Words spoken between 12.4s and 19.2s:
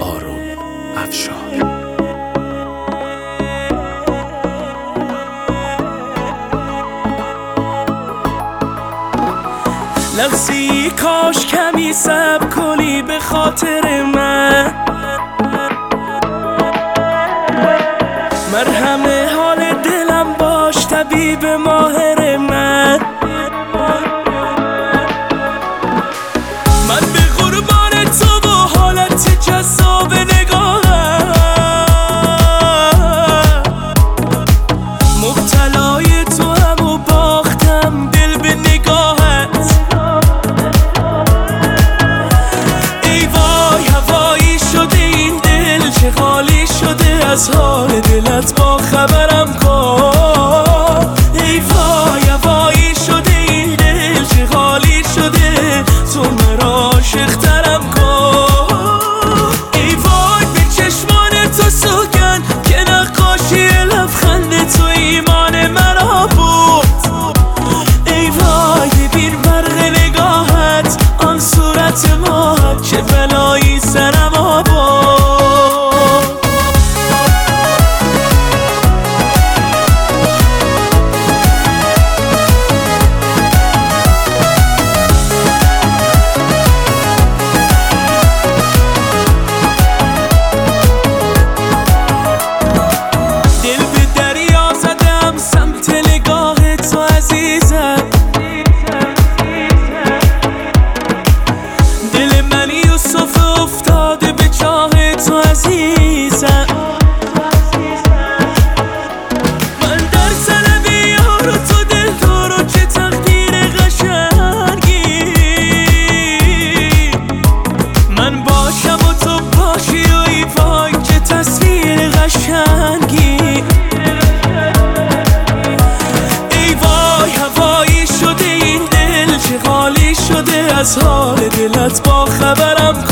کنی به خاطر من. مرهم